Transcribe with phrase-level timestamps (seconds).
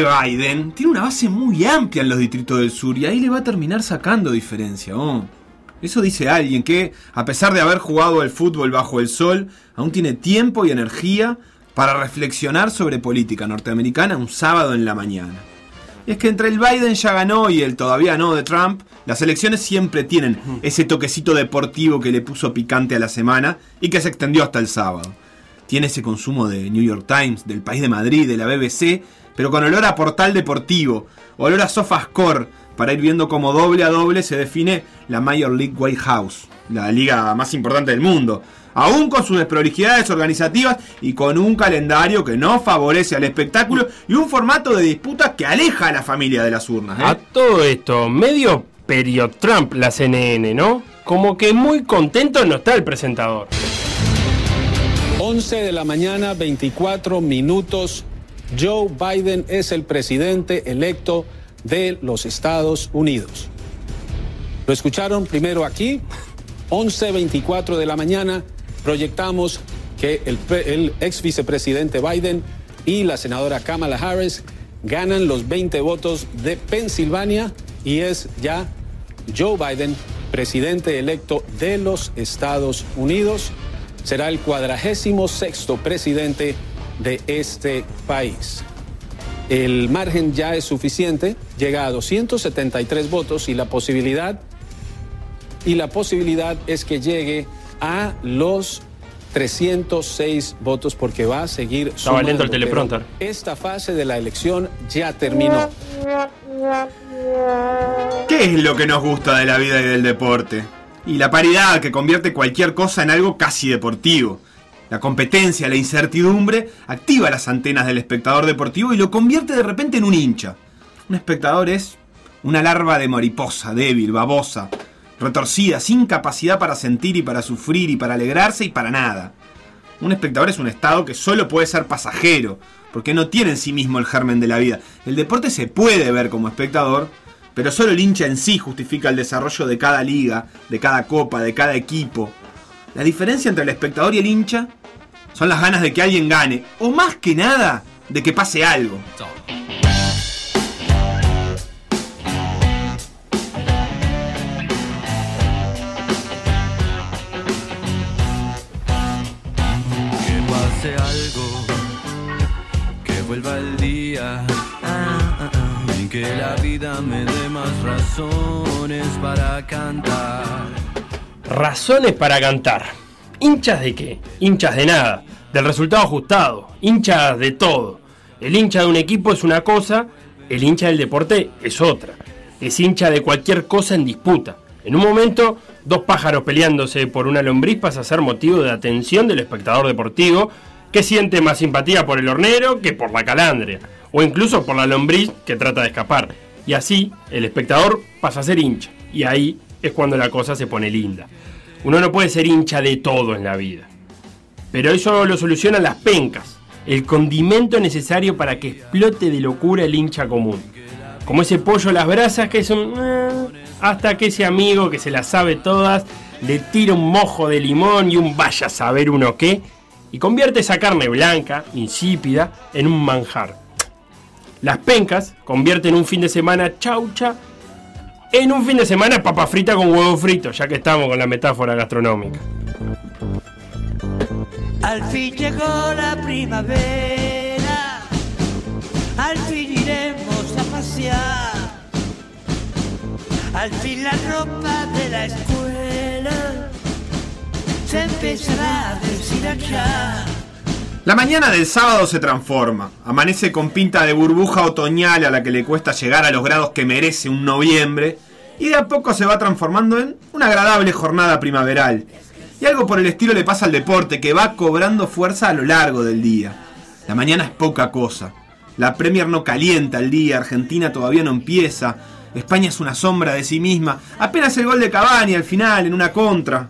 [0.00, 3.28] que Biden tiene una base muy amplia en los distritos del sur y ahí le
[3.28, 4.96] va a terminar sacando diferencia.
[4.96, 5.24] oh.
[5.82, 9.90] Eso dice alguien que, a pesar de haber jugado el fútbol bajo el sol, aún
[9.90, 11.38] tiene tiempo y energía
[11.74, 15.34] para reflexionar sobre política norteamericana un sábado en la mañana.
[16.06, 19.22] Y es que entre el Biden ya ganó y el todavía no de Trump, las
[19.22, 24.00] elecciones siempre tienen ese toquecito deportivo que le puso picante a la semana y que
[24.00, 25.14] se extendió hasta el sábado.
[25.66, 29.02] Tiene ese consumo de New York Times, del País de Madrid, de la BBC,
[29.36, 33.90] pero con olor a portal deportivo, olor a sofascore, para ir viendo cómo doble a
[33.90, 38.42] doble se define la Major League White House, la liga más importante del mundo.
[38.72, 44.14] Aún con sus desprolijidades organizativas y con un calendario que no favorece al espectáculo y
[44.14, 46.98] un formato de disputas que aleja a la familia de las urnas.
[47.00, 47.02] ¿eh?
[47.04, 50.82] A todo esto, medio period Trump la CNN, ¿no?
[51.04, 53.48] Como que muy contento no está el presentador.
[55.18, 58.04] 11 de la mañana, 24 minutos.
[58.58, 61.24] Joe Biden es el presidente electo
[61.64, 63.48] de los Estados Unidos.
[64.66, 66.00] Lo escucharon primero aquí,
[66.70, 68.44] 11.24 de la mañana,
[68.84, 69.60] proyectamos
[70.00, 72.42] que el, el ex vicepresidente Biden
[72.86, 74.42] y la senadora Kamala Harris
[74.82, 77.52] ganan los 20 votos de Pensilvania
[77.84, 78.66] y es ya
[79.36, 79.94] Joe Biden,
[80.30, 83.52] presidente electo de los Estados Unidos.
[84.04, 86.54] Será el cuadragésimo sexto presidente
[87.02, 88.62] de este país.
[89.48, 94.40] El margen ya es suficiente, llega a 273 votos y la posibilidad
[95.64, 97.46] y la posibilidad es que llegue
[97.80, 98.82] a los
[99.32, 103.04] 306 votos porque va a seguir Estaba lento el teleprompter.
[103.18, 105.68] Esta fase de la elección ya terminó.
[108.28, 110.64] ¿Qué es lo que nos gusta de la vida y del deporte?
[111.06, 114.40] Y la paridad que convierte cualquier cosa en algo casi deportivo.
[114.90, 119.98] La competencia, la incertidumbre, activa las antenas del espectador deportivo y lo convierte de repente
[119.98, 120.56] en un hincha.
[121.08, 121.96] Un espectador es
[122.42, 124.68] una larva de mariposa, débil, babosa,
[125.20, 129.32] retorcida, sin capacidad para sentir y para sufrir y para alegrarse y para nada.
[130.00, 132.58] Un espectador es un estado que solo puede ser pasajero,
[132.92, 134.80] porque no tiene en sí mismo el germen de la vida.
[135.06, 137.08] El deporte se puede ver como espectador,
[137.54, 141.40] pero solo el hincha en sí justifica el desarrollo de cada liga, de cada copa,
[141.42, 142.32] de cada equipo.
[142.94, 144.68] La diferencia entre el espectador y el hincha
[145.32, 148.98] son las ganas de que alguien gane, o más que nada, de que pase algo.
[160.26, 161.66] Que pase algo,
[163.04, 164.44] que vuelva el día,
[164.82, 170.68] ah, ah, ah, y que la vida me dé más razones para cantar.
[171.44, 172.99] Razones para cantar.
[173.40, 174.18] ¿Hinchas de qué?
[174.38, 175.24] Hinchas de nada.
[175.52, 176.68] Del resultado ajustado.
[176.82, 178.00] Hinchas de todo.
[178.40, 180.06] El hincha de un equipo es una cosa,
[180.48, 182.14] el hincha del deporte es otra.
[182.60, 184.56] Es hincha de cualquier cosa en disputa.
[184.84, 189.28] En un momento, dos pájaros peleándose por una lombriz pasa a ser motivo de atención
[189.28, 190.50] del espectador deportivo
[190.92, 193.78] que siente más simpatía por el hornero que por la calandria,
[194.10, 196.28] o incluso por la lombriz que trata de escapar.
[196.66, 200.66] Y así, el espectador pasa a ser hincha, y ahí es cuando la cosa se
[200.66, 201.26] pone linda.
[201.84, 203.88] Uno no puede ser hincha de todo en la vida.
[204.70, 209.94] Pero eso lo solucionan las pencas, el condimento necesario para que explote de locura el
[209.94, 210.62] hincha común.
[211.24, 212.94] Como ese pollo a las brasas que es un...
[212.96, 213.30] eh,
[213.80, 216.04] hasta que ese amigo que se las sabe todas
[216.46, 219.60] le tira un mojo de limón y un vaya a saber uno qué,
[220.12, 223.58] y convierte esa carne blanca, insípida, en un manjar.
[224.62, 227.34] Las pencas convierten un fin de semana chaucha
[228.32, 231.26] en un fin de semana papa frita con huevo frito, ya que estamos con la
[231.26, 232.38] metáfora gastronómica.
[234.82, 238.02] Al fin llegó la primavera,
[239.18, 241.52] al fin iremos a pasear,
[243.54, 246.70] al fin la ropa de la escuela
[247.86, 250.39] se empezará a deshilachar.
[251.06, 252.90] La mañana del sábado se transforma.
[253.06, 256.70] Amanece con pinta de burbuja otoñal a la que le cuesta llegar a los grados
[256.70, 258.18] que merece un noviembre.
[258.58, 262.04] Y de a poco se va transformando en una agradable jornada primaveral.
[262.60, 265.64] Y algo por el estilo le pasa al deporte, que va cobrando fuerza a lo
[265.64, 266.52] largo del día.
[267.08, 268.34] La mañana es poca cosa.
[268.76, 271.96] La Premier no calienta el día, Argentina todavía no empieza.
[272.34, 273.98] España es una sombra de sí misma.
[274.18, 276.68] Apenas el gol de Cavani al final, en una contra.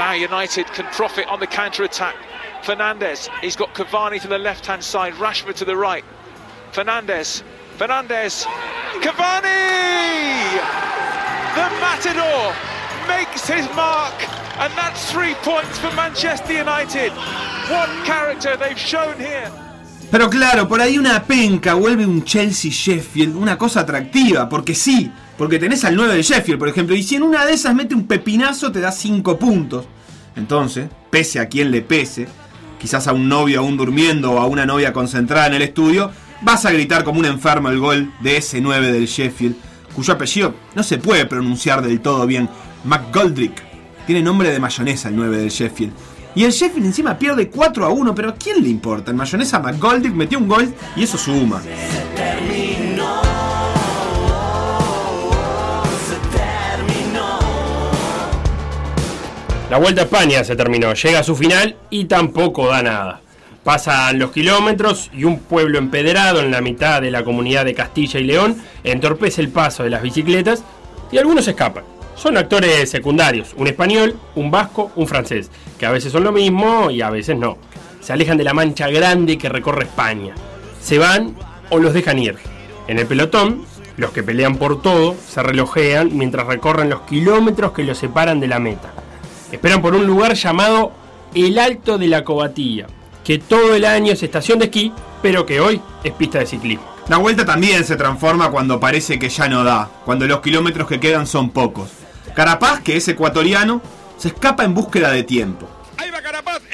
[0.00, 2.16] Now United can profit on the counter attack.
[2.62, 6.02] Fernandez, he's got Cavani to the left hand side, Rashford to the right.
[6.72, 7.44] Fernandez,
[7.76, 8.46] Fernandez,
[9.04, 10.40] Cavani!
[11.54, 12.56] The Matador
[13.06, 14.16] makes his mark,
[14.58, 17.12] and that's three points for Manchester United.
[17.68, 19.52] What character they've shown here.
[20.10, 25.10] Pero claro, por ahí una penca vuelve un Chelsea Sheffield, una cosa atractiva, porque sí,
[25.38, 27.94] porque tenés al 9 del Sheffield, por ejemplo, y si en una de esas mete
[27.94, 29.86] un pepinazo te da 5 puntos.
[30.34, 32.26] Entonces, pese a quien le pese,
[32.80, 36.10] quizás a un novio aún durmiendo o a una novia concentrada en el estudio,
[36.42, 39.54] vas a gritar como un enfermo el gol de ese 9 del Sheffield,
[39.94, 42.48] cuyo apellido no se puede pronunciar del todo bien,
[42.84, 43.62] McGoldrick.
[44.06, 45.92] Tiene nombre de mayonesa el 9 del Sheffield.
[46.34, 49.10] Y el Sheffield encima pierde 4 a 1, pero ¿a quién le importa?
[49.10, 51.60] El mayonesa McGoldrick metió un gol y eso suma.
[59.68, 63.20] La Vuelta a España se terminó, llega a su final y tampoco da nada.
[63.62, 68.18] Pasan los kilómetros y un pueblo empedrado en la mitad de la comunidad de Castilla
[68.18, 70.64] y León entorpece el paso de las bicicletas
[71.12, 71.89] y algunos escapan.
[72.20, 76.90] Son actores secundarios, un español, un vasco, un francés, que a veces son lo mismo
[76.90, 77.56] y a veces no.
[78.02, 80.34] Se alejan de la mancha grande que recorre España.
[80.82, 81.34] Se van
[81.70, 82.36] o los dejan ir.
[82.88, 83.64] En el pelotón,
[83.96, 88.48] los que pelean por todo se relojean mientras recorren los kilómetros que los separan de
[88.48, 88.92] la meta.
[89.50, 90.92] Esperan por un lugar llamado
[91.34, 92.86] el Alto de la Cobatilla,
[93.24, 96.84] que todo el año es estación de esquí, pero que hoy es pista de ciclismo.
[97.08, 101.00] La vuelta también se transforma cuando parece que ya no da, cuando los kilómetros que
[101.00, 101.99] quedan son pocos.
[102.34, 103.80] Carapaz, que es ecuatoriano,
[104.16, 105.68] se escapa en búsqueda de tiempo.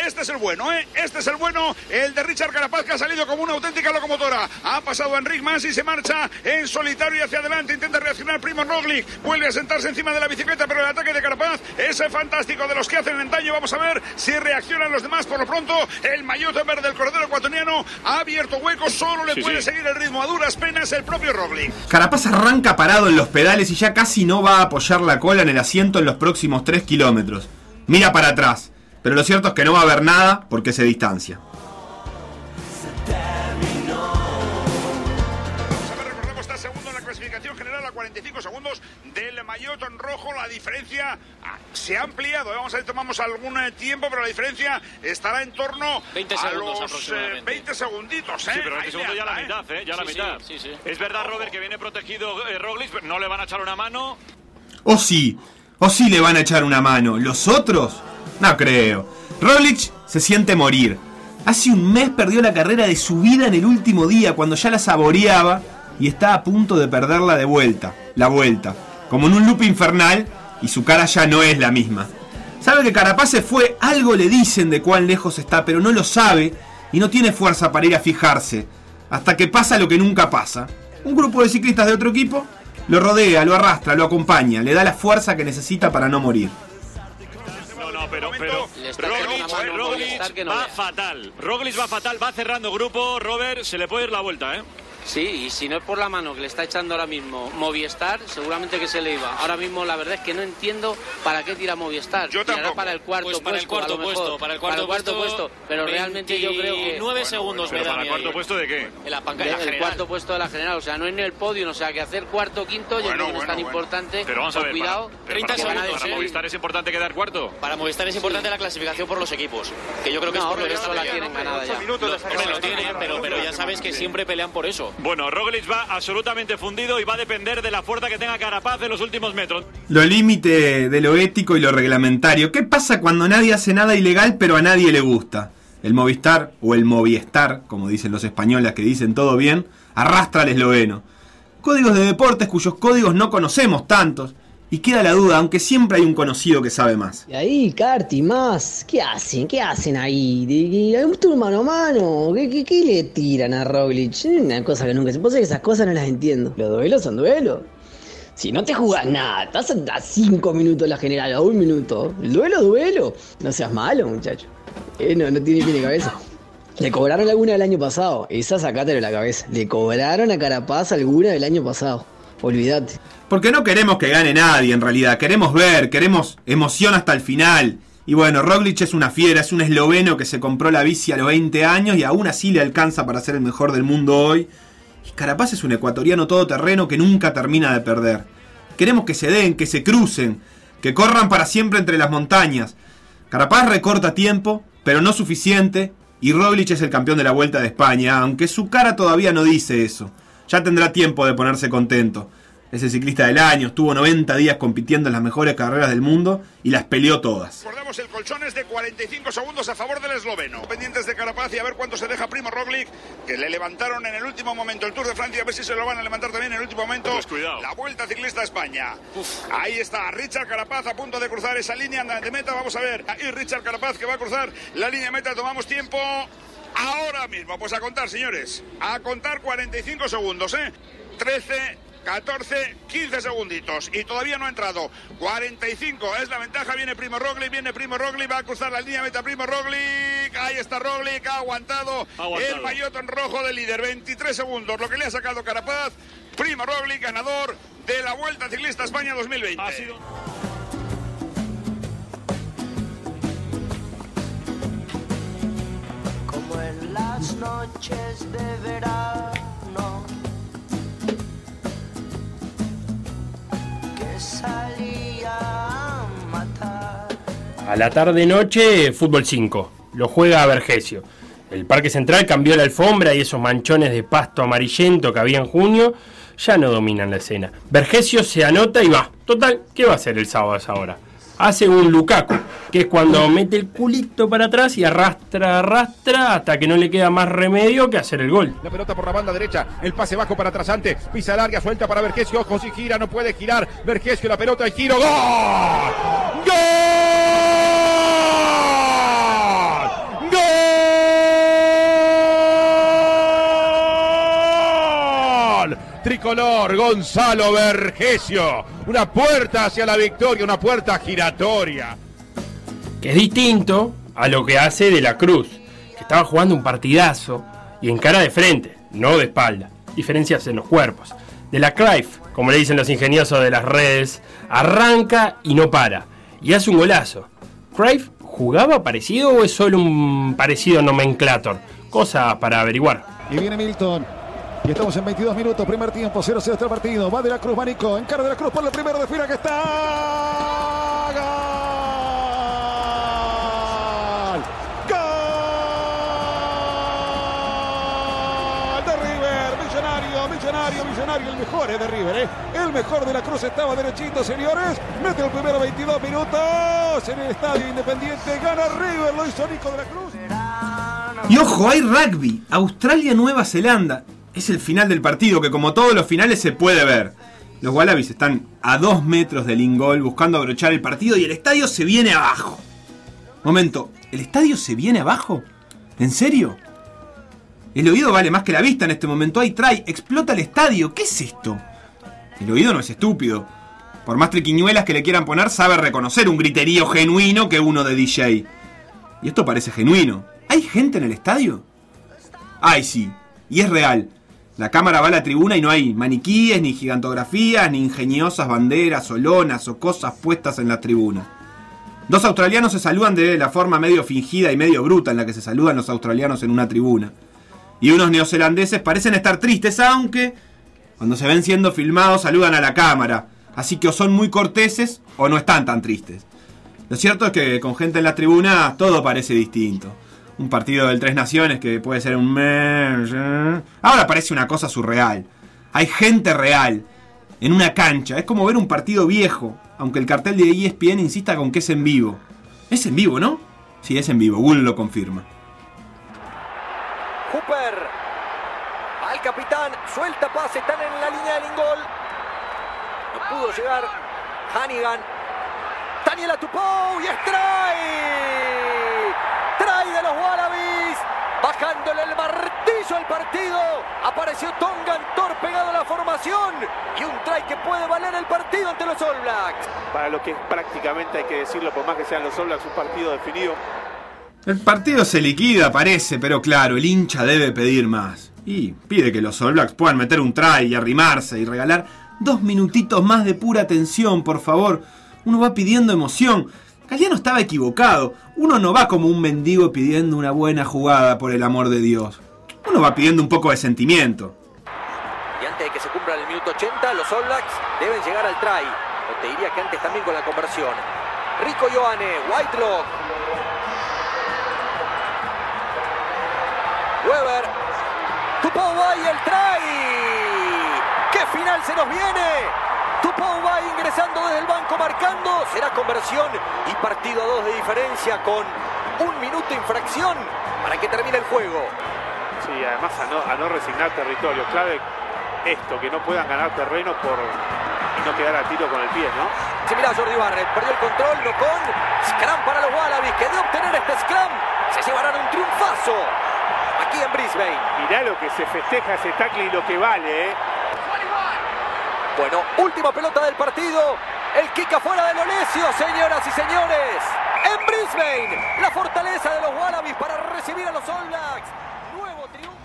[0.06, 0.86] Este es el bueno, ¿eh?
[0.94, 4.48] Este es el bueno, el de Richard Carapaz que ha salido como una auténtica locomotora.
[4.62, 7.74] Ha pasado a Enric Mas y se marcha en solitario y hacia adelante.
[7.74, 9.04] Intenta reaccionar Primo Roglic.
[9.24, 12.76] Vuelve a sentarse encima de la bicicleta, pero el ataque de Carapaz es fantástico de
[12.76, 13.52] los que hacen el daño.
[13.52, 15.26] Vamos a ver si reaccionan los demás.
[15.26, 15.74] Por lo pronto,
[16.04, 18.92] el maillot verde del corredor ecuatoriano ha abierto huecos.
[18.92, 21.72] Solo le puede seguir el ritmo a duras penas el propio Roglic.
[21.88, 25.42] Carapaz arranca parado en los pedales y ya casi no va a apoyar la cola
[25.42, 27.48] en el asiento en los próximos 3 kilómetros.
[27.88, 28.70] Mira para atrás,
[29.06, 31.38] pero lo cierto es que no va a haber nada porque se distancia.
[34.58, 38.82] Vamos a ver, recordemos, está segundo en la clasificación general a 45 segundos
[39.14, 40.32] del maillot en rojo.
[40.34, 41.16] La diferencia
[41.72, 42.50] se ha ampliado.
[42.50, 46.80] Vamos a ver, tomamos algún tiempo, pero la diferencia estará en torno 20 a segundos
[46.80, 47.44] los aproximadamente.
[47.52, 48.48] 20 segunditos.
[48.48, 48.50] ¿eh?
[48.54, 49.42] Sí, pero Ahí este segundo le ya la ¿eh?
[49.44, 49.84] mitad, ¿eh?
[49.86, 50.38] Ya la Sí, sí, mitad.
[50.44, 50.70] sí, sí.
[50.84, 53.76] Es verdad, Robert, que viene protegido eh, Roglic, pero no le van a echar una
[53.76, 54.18] mano.
[54.82, 55.38] O sí,
[55.78, 57.18] o sí le van a echar una mano.
[57.18, 58.02] ¿Los otros?
[58.40, 59.06] No creo.
[59.40, 60.98] Roglic se siente morir.
[61.44, 64.70] Hace un mes perdió la carrera de su vida en el último día, cuando ya
[64.70, 65.62] la saboreaba
[65.98, 68.74] y está a punto de perderla de vuelta, la vuelta,
[69.08, 70.26] como en un loop infernal
[70.60, 72.08] y su cara ya no es la misma.
[72.60, 76.02] Sabe que Carapaz se fue, algo le dicen de cuán lejos está, pero no lo
[76.02, 76.52] sabe
[76.92, 78.66] y no tiene fuerza para ir a fijarse,
[79.08, 80.66] hasta que pasa lo que nunca pasa.
[81.04, 82.44] Un grupo de ciclistas de otro equipo
[82.88, 86.50] lo rodea, lo arrastra, lo acompaña, le da la fuerza que necesita para no morir.
[88.06, 89.16] No, pero, pero
[89.76, 91.32] Roglic, Roglic va fatal.
[91.40, 93.18] Roglic va fatal, va cerrando grupo.
[93.18, 94.62] Robert, se le puede ir la vuelta, ¿eh?
[95.06, 98.18] Sí, y si no es por la mano que le está echando ahora mismo Movistar,
[98.26, 99.36] seguramente que se le iba.
[99.38, 102.28] Ahora mismo la verdad es que no entiendo para qué tira Movistar.
[102.28, 104.14] Yo Tirará para el cuarto Pues para el puesto, a cuarto lo mejor.
[104.14, 107.92] puesto, para el cuarto, puesto, pero realmente yo creo que 9 segundos Pero me da
[107.92, 108.80] para el cuarto puesto de qué?
[109.04, 109.78] En la de- la el general.
[109.78, 112.24] cuarto puesto de la general, o sea, no en el podio, o sea, que hacer
[112.24, 113.68] cuarto, quinto, yo Bueno, creo que no es bueno, tan bueno.
[113.68, 114.22] importante.
[114.26, 116.14] Pero vamos a ver, cuidado, para, 30 para, van a segundos, para ¿eh?
[116.16, 117.50] Movistar es importante quedar cuarto.
[117.60, 120.50] Para Movistar es importante la clasificación por los equipos, que yo creo que No, es
[120.50, 121.80] por lo que la tienen ganada ya.
[121.82, 124.92] Lo tienen, pero ya sabes que siempre pelean por eso.
[125.02, 128.80] Bueno, Roglic va absolutamente fundido y va a depender de la fuerza que tenga Carapaz
[128.82, 129.64] en los últimos metros.
[129.88, 132.50] Lo límite de lo ético y lo reglamentario.
[132.50, 135.52] ¿Qué pasa cuando nadie hace nada ilegal pero a nadie le gusta?
[135.82, 140.48] El Movistar o el Moviestar, como dicen los españoles que dicen todo bien, arrastra al
[140.48, 141.02] esloveno.
[141.60, 144.34] Códigos de deportes cuyos códigos no conocemos tantos.
[144.68, 147.24] Y queda la duda, aunque siempre hay un conocido que sabe más.
[147.28, 148.84] Y ahí, Carti, más.
[148.84, 149.46] ¿Qué hacen?
[149.46, 150.44] ¿Qué hacen ahí?
[150.44, 151.92] ¿De, de, un mano a?
[152.34, 154.16] ¿Qué, le tiran a Roglic?
[154.24, 156.52] Una cosa que nunca se puede que esas cosas no las entiendo.
[156.56, 157.60] Los duelos son duelos.
[158.34, 162.12] Si no te jugás nada, estás a 5 minutos la general, a un minuto.
[162.20, 163.14] El duelo duelo.
[163.44, 164.48] No seas malo, muchacho.
[164.98, 166.12] Eh, no, no tiene pie ni cabeza.
[166.80, 168.26] Le cobraron alguna del año pasado.
[168.30, 169.46] Esa sacátelo de la cabeza.
[169.52, 172.04] Le cobraron a Carapaz alguna del año pasado.
[172.42, 172.94] Olvídate.
[173.28, 177.78] Porque no queremos que gane nadie en realidad, queremos ver, queremos emoción hasta el final.
[178.06, 181.16] Y bueno, Roglic es una fiera, es un esloveno que se compró la bici a
[181.16, 184.48] los 20 años y aún así le alcanza para ser el mejor del mundo hoy.
[185.04, 188.24] Y Carapaz es un ecuatoriano todoterreno que nunca termina de perder.
[188.76, 190.40] Queremos que se den, que se crucen,
[190.80, 192.76] que corran para siempre entre las montañas.
[193.28, 197.66] Carapaz recorta tiempo, pero no suficiente, y Roglic es el campeón de la Vuelta de
[197.66, 200.12] España, aunque su cara todavía no dice eso.
[200.48, 202.30] Ya tendrá tiempo de ponerse contento.
[202.72, 206.42] Es el ciclista del año, estuvo 90 días compitiendo en las mejores carreras del mundo
[206.64, 207.62] y las peleó todas.
[207.62, 210.62] Recordamos el colchón es de 45 segundos a favor del esloveno.
[210.62, 212.88] Pendientes de Carapaz y a ver cuánto se deja Primo Roglic,
[213.24, 215.76] que le levantaron en el último momento el Tour de Francia, a ver si se
[215.76, 217.12] lo van a levantar también en el último momento.
[217.12, 217.62] Pues cuidado.
[217.62, 218.94] La Vuelta Ciclista a España.
[219.52, 223.04] Ahí está Richard Carapaz a punto de cruzar esa línea de meta, vamos a ver.
[223.06, 225.98] Ahí Richard Carapaz que va a cruzar la línea de meta, tomamos tiempo.
[226.76, 228.62] Ahora mismo, pues a contar, señores.
[228.80, 230.72] A contar 45 segundos, ¿eh?
[231.18, 233.90] 13, 14, 15 segunditos.
[233.92, 234.90] Y todavía no ha entrado.
[235.18, 236.74] 45 es la ventaja.
[236.76, 238.30] Viene Primo Roglic, viene Primo Roglic.
[238.30, 240.36] Va a cruzar la línea meta Primo Roglic.
[240.38, 242.56] Ahí está Roglic, ha aguantado, Ha aguantado.
[242.56, 243.80] el maillot en rojo del líder.
[243.80, 245.92] 23 segundos, lo que le ha sacado Carapaz.
[246.36, 247.56] Primo Roglic, ganador
[247.86, 249.62] de la Vuelta Ciclista España 2020.
[249.62, 249.98] Ha sido.
[257.18, 260.04] Las noches de verano
[263.96, 267.08] que salía a matar.
[267.66, 269.72] A la tarde-noche, fútbol 5.
[269.94, 271.02] Lo juega Vergesio.
[271.50, 275.46] El Parque Central cambió la alfombra y esos manchones de pasto amarillento que había en
[275.46, 275.94] junio
[276.36, 277.50] ya no dominan la escena.
[277.70, 279.10] Vergesio se anota y va.
[279.24, 280.98] Total, ¿qué va a hacer el sábado a esa hora?
[281.38, 282.34] Hace un Lukaku,
[282.72, 286.88] que es cuando mete el culito para atrás y arrastra, arrastra hasta que no le
[286.88, 288.54] queda más remedio que hacer el gol.
[288.62, 292.00] La pelota por la banda derecha, el pase bajo para Trasante, pisa larga, suelta para
[292.00, 295.02] Vergesio, ojo si gira, no puede girar, Vergesio la pelota, el ¡gol!
[296.46, 296.56] ¡Gol!
[305.68, 305.78] ¡Gol!
[306.06, 311.96] Tricolor, Gonzalo Vergesio, una puerta hacia la victoria, una puerta giratoria.
[313.02, 317.44] que es distinto a lo que hace De la Cruz, que estaba jugando un partidazo
[317.82, 319.68] y en cara de frente, no de espalda.
[319.96, 321.12] Diferencias en los cuerpos.
[321.50, 326.06] De la Cruyff, como le dicen los ingeniosos de las redes, arranca y no para.
[326.40, 327.26] Y hace un golazo.
[327.74, 331.58] ¿Cruyff jugaba parecido o es solo un parecido nomenclator?
[331.90, 333.04] Cosa para averiguar.
[333.28, 334.06] Y viene Milton.
[334.66, 337.08] Y estamos en 22 minutos, primer tiempo, 0-0 está el partido.
[337.08, 337.96] Va de la Cruz, Manico.
[337.96, 339.62] Encara de la Cruz por el primero de fila que está.
[341.14, 341.22] ¡Gol!
[344.88, 344.98] ¡Gol!
[348.84, 351.30] De River, millonario, millonario, millonario.
[351.30, 352.28] El mejor es de River, ¿eh?
[352.54, 354.80] El mejor de la Cruz estaba derechito, señores.
[355.00, 358.40] Mete el primero 22 minutos en el estadio Independiente.
[358.42, 360.12] Gana River, lo hizo Nico de la Cruz.
[361.28, 362.42] Y ojo, hay rugby.
[362.50, 364.02] Australia-Nueva Zelanda.
[364.36, 367.14] Es el final del partido que como todos los finales se puede ver.
[367.62, 371.66] Los Wallabies están a dos metros del ingol buscando abrochar el partido y el estadio
[371.66, 372.60] se viene abajo.
[373.44, 375.42] Momento, ¿el estadio se viene abajo?
[375.98, 376.58] ¿En serio?
[377.74, 379.40] El oído vale más que la vista en este momento.
[379.40, 380.92] Hay try, explota el estadio.
[380.92, 381.58] ¿Qué es esto?
[382.38, 383.46] El oído no es estúpido.
[384.04, 387.94] Por más triquiñuelas que le quieran poner, sabe reconocer un griterío genuino que uno de
[387.94, 388.44] DJ.
[389.22, 390.26] Y esto parece genuino.
[390.48, 391.64] ¿Hay gente en el estadio?
[392.60, 393.10] Ay, sí.
[393.48, 394.10] Y es real.
[394.56, 399.10] La cámara va a la tribuna y no hay maniquíes, ni gigantografías, ni ingeniosas banderas
[399.10, 401.26] o lonas o cosas puestas en la tribuna.
[402.08, 405.34] Dos australianos se saludan de la forma medio fingida y medio bruta en la que
[405.34, 407.12] se saludan los australianos en una tribuna.
[407.80, 410.34] Y unos neozelandeses parecen estar tristes, aunque
[410.96, 413.26] cuando se ven siendo filmados saludan a la cámara.
[413.56, 416.24] Así que o son muy corteses o no están tan tristes.
[416.88, 419.92] Lo cierto es que con gente en la tribuna todo parece distinto.
[420.38, 422.34] Un partido del Tres Naciones que puede ser un...
[423.82, 425.26] Ahora parece una cosa surreal.
[425.72, 426.84] Hay gente real
[427.40, 428.18] en una cancha.
[428.18, 431.70] Es como ver un partido viejo, aunque el cartel de ESPN insista con que es
[431.70, 432.18] en vivo.
[432.70, 433.40] Es en vivo, ¿no?
[433.82, 434.38] Sí, es en vivo.
[434.38, 435.22] Google lo confirma.
[437.32, 437.74] Hooper.
[439.08, 439.72] Al capitán.
[439.94, 440.58] Suelta pase.
[440.58, 441.78] Están en la línea del ingol.
[443.14, 443.84] No pudo llegar.
[444.54, 445.00] Hannigan.
[446.04, 447.00] Daniela Tupou.
[447.00, 447.76] Y es try.
[449.58, 450.75] Try de los Wallabies.
[451.58, 453.58] Bajándole el martillo al partido.
[454.04, 456.54] Apareció Tongan Tor pegado a la formación.
[457.00, 459.66] Y un try que puede valer el partido ante los All Blacks.
[459.90, 462.64] Para lo que es prácticamente, hay que decirlo, por más que sean los All Blacks,
[462.66, 463.54] un partido definido.
[464.44, 468.32] El partido se liquida, parece, pero claro, el hincha debe pedir más.
[468.44, 471.86] Y pide que los All Blacks puedan meter un try y arrimarse y regalar
[472.20, 474.82] dos minutitos más de pura tensión, por favor.
[475.24, 476.48] Uno va pidiendo emoción.
[476.88, 478.14] Galeano estaba equivocado.
[478.36, 482.20] Uno no va como un mendigo pidiendo una buena jugada, por el amor de Dios.
[482.68, 484.34] Uno va pidiendo un poco de sentimiento.
[485.42, 488.38] Y antes de que se cumpla el minuto 80, los All Blacks deben llegar al
[488.38, 488.66] try.
[489.10, 490.70] O te diría que antes también con la conversión.
[491.44, 492.86] Rico Ioane, Whitelock.
[497.04, 497.44] Weber.
[498.42, 499.66] Tupou y el try.
[501.12, 502.65] ¡Qué final se nos viene!
[503.06, 505.46] Tupou va ingresando desde el banco marcando.
[505.52, 506.26] Será conversión
[506.66, 508.44] y partido a dos de diferencia con
[508.98, 510.18] un minuto infracción
[510.64, 511.68] para que termine el juego.
[512.44, 514.42] Sí, además a no, a no resignar territorio.
[514.50, 514.80] Clave
[515.44, 519.06] esto, que no puedan ganar terreno por y no quedar a tiro con el pie,
[519.14, 519.30] ¿no?
[519.68, 521.60] Se mira Jordi Barrett, perdió el control, no con
[522.10, 524.32] Scrum para los Wallabies, que de obtener este Scrum
[524.74, 525.94] se llevarán un triunfazo
[526.82, 527.58] aquí en Brisbane.
[527.86, 530.34] Mirá lo que se festeja ese tackle y lo que vale, ¿eh?
[532.16, 533.94] Bueno, última pelota del partido.
[534.40, 537.02] El kick afuera de Lonesio, señoras y señores.
[537.44, 541.48] En Brisbane, la fortaleza de los Wallabies para recibir a los All Blacks.
[541.94, 542.56] Nuevo triunfo.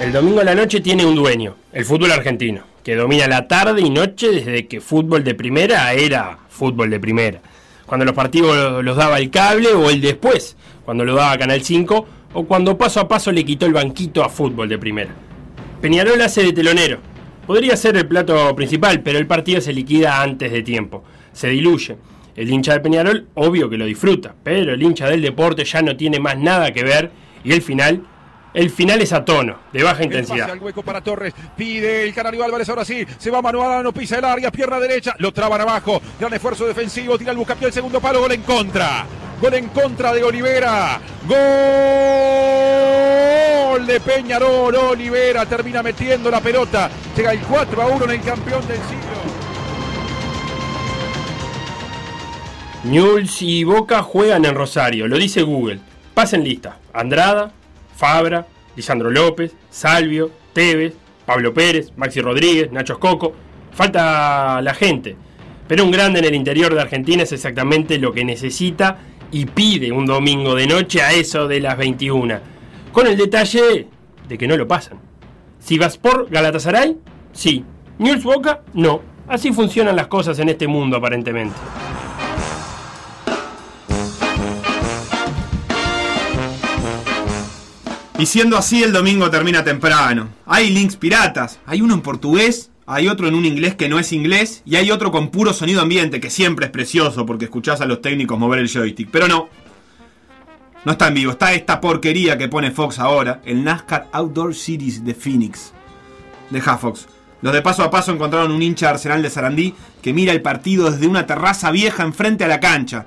[0.00, 3.80] El domingo a la noche tiene un dueño, el fútbol argentino, que domina la tarde
[3.80, 7.40] y noche desde que fútbol de primera era fútbol de primera.
[7.86, 12.06] Cuando los partidos los daba el cable o el después, cuando lo daba Canal 5
[12.34, 15.10] o cuando paso a paso le quitó el banquito a fútbol de primera.
[15.80, 16.98] Peñarol hace de telonero.
[17.46, 21.04] Podría ser el plato principal, pero el partido se liquida antes de tiempo.
[21.32, 21.96] Se diluye.
[22.34, 25.96] El hincha de Peñarol, obvio que lo disfruta, pero el hincha del deporte ya no
[25.96, 27.10] tiene más nada que ver
[27.44, 28.02] y el final,
[28.54, 30.50] el final es a tono, de baja El intensidad.
[30.50, 31.32] al hueco para Torres.
[31.56, 32.68] Pide el Canario Álvarez.
[32.68, 33.06] Ahora sí.
[33.18, 34.50] Se va Manuel, no pisa el área.
[34.50, 35.14] Pierna derecha.
[35.18, 36.00] Lo traban abajo.
[36.20, 37.16] Gran esfuerzo defensivo.
[37.18, 38.20] Tira el buscapié el segundo palo.
[38.20, 39.06] Gol en contra.
[39.40, 41.00] Gol en contra de Olivera.
[41.26, 41.38] Gol
[43.86, 44.74] de Peñarol.
[44.74, 46.90] Olivera termina metiendo la pelota.
[47.16, 49.02] Llega el 4 a 1 en el campeón del siglo.
[52.84, 55.78] Newell's y Boca juegan en Rosario, lo dice Google.
[56.14, 56.78] Pasen lista.
[56.92, 57.52] Andrada,
[58.02, 63.32] Fabra, Lisandro López, Salvio, Tevez, Pablo Pérez, Maxi Rodríguez, Nacho Coco.
[63.70, 65.14] Falta la gente.
[65.68, 68.98] Pero un grande en el interior de Argentina es exactamente lo que necesita
[69.30, 72.40] y pide un domingo de noche a eso de las 21.
[72.90, 73.86] Con el detalle
[74.26, 74.98] de que no lo pasan.
[75.60, 76.96] Si vas por Galatasaray,
[77.30, 77.64] sí.
[77.98, 79.00] Newell's Boca, no.
[79.28, 81.54] Así funcionan las cosas en este mundo aparentemente.
[88.22, 90.28] Y siendo así, el domingo termina temprano.
[90.46, 91.58] Hay links piratas.
[91.66, 94.92] Hay uno en portugués, hay otro en un inglés que no es inglés, y hay
[94.92, 98.60] otro con puro sonido ambiente, que siempre es precioso porque escuchás a los técnicos mover
[98.60, 99.10] el joystick.
[99.10, 99.48] Pero no.
[100.84, 105.04] No está en vivo, está esta porquería que pone Fox ahora, el NASCAR Outdoor Series
[105.04, 105.72] de Phoenix.
[106.50, 107.08] Deja Fox.
[107.40, 110.42] Los de paso a paso encontraron un hincha de Arsenal de Sarandí que mira el
[110.42, 113.04] partido desde una terraza vieja enfrente a la cancha.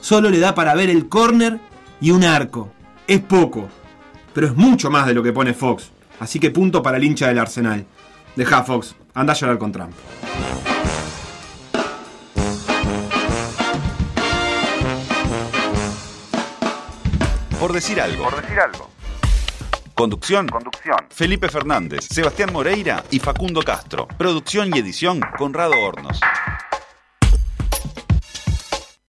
[0.00, 1.60] Solo le da para ver el córner
[2.00, 2.72] y un arco.
[3.06, 3.68] Es poco,
[4.32, 5.90] pero es mucho más de lo que pone Fox.
[6.18, 7.86] Así que punto para el hincha del Arsenal.
[8.36, 9.92] Deja Fox, anda a llorar con Trump.
[17.58, 18.24] Por decir algo.
[18.24, 18.90] Por decir algo.
[19.94, 20.48] Conducción.
[20.48, 20.96] Conducción.
[21.10, 24.08] Felipe Fernández, Sebastián Moreira y Facundo Castro.
[24.16, 26.18] Producción y edición Conrado Hornos.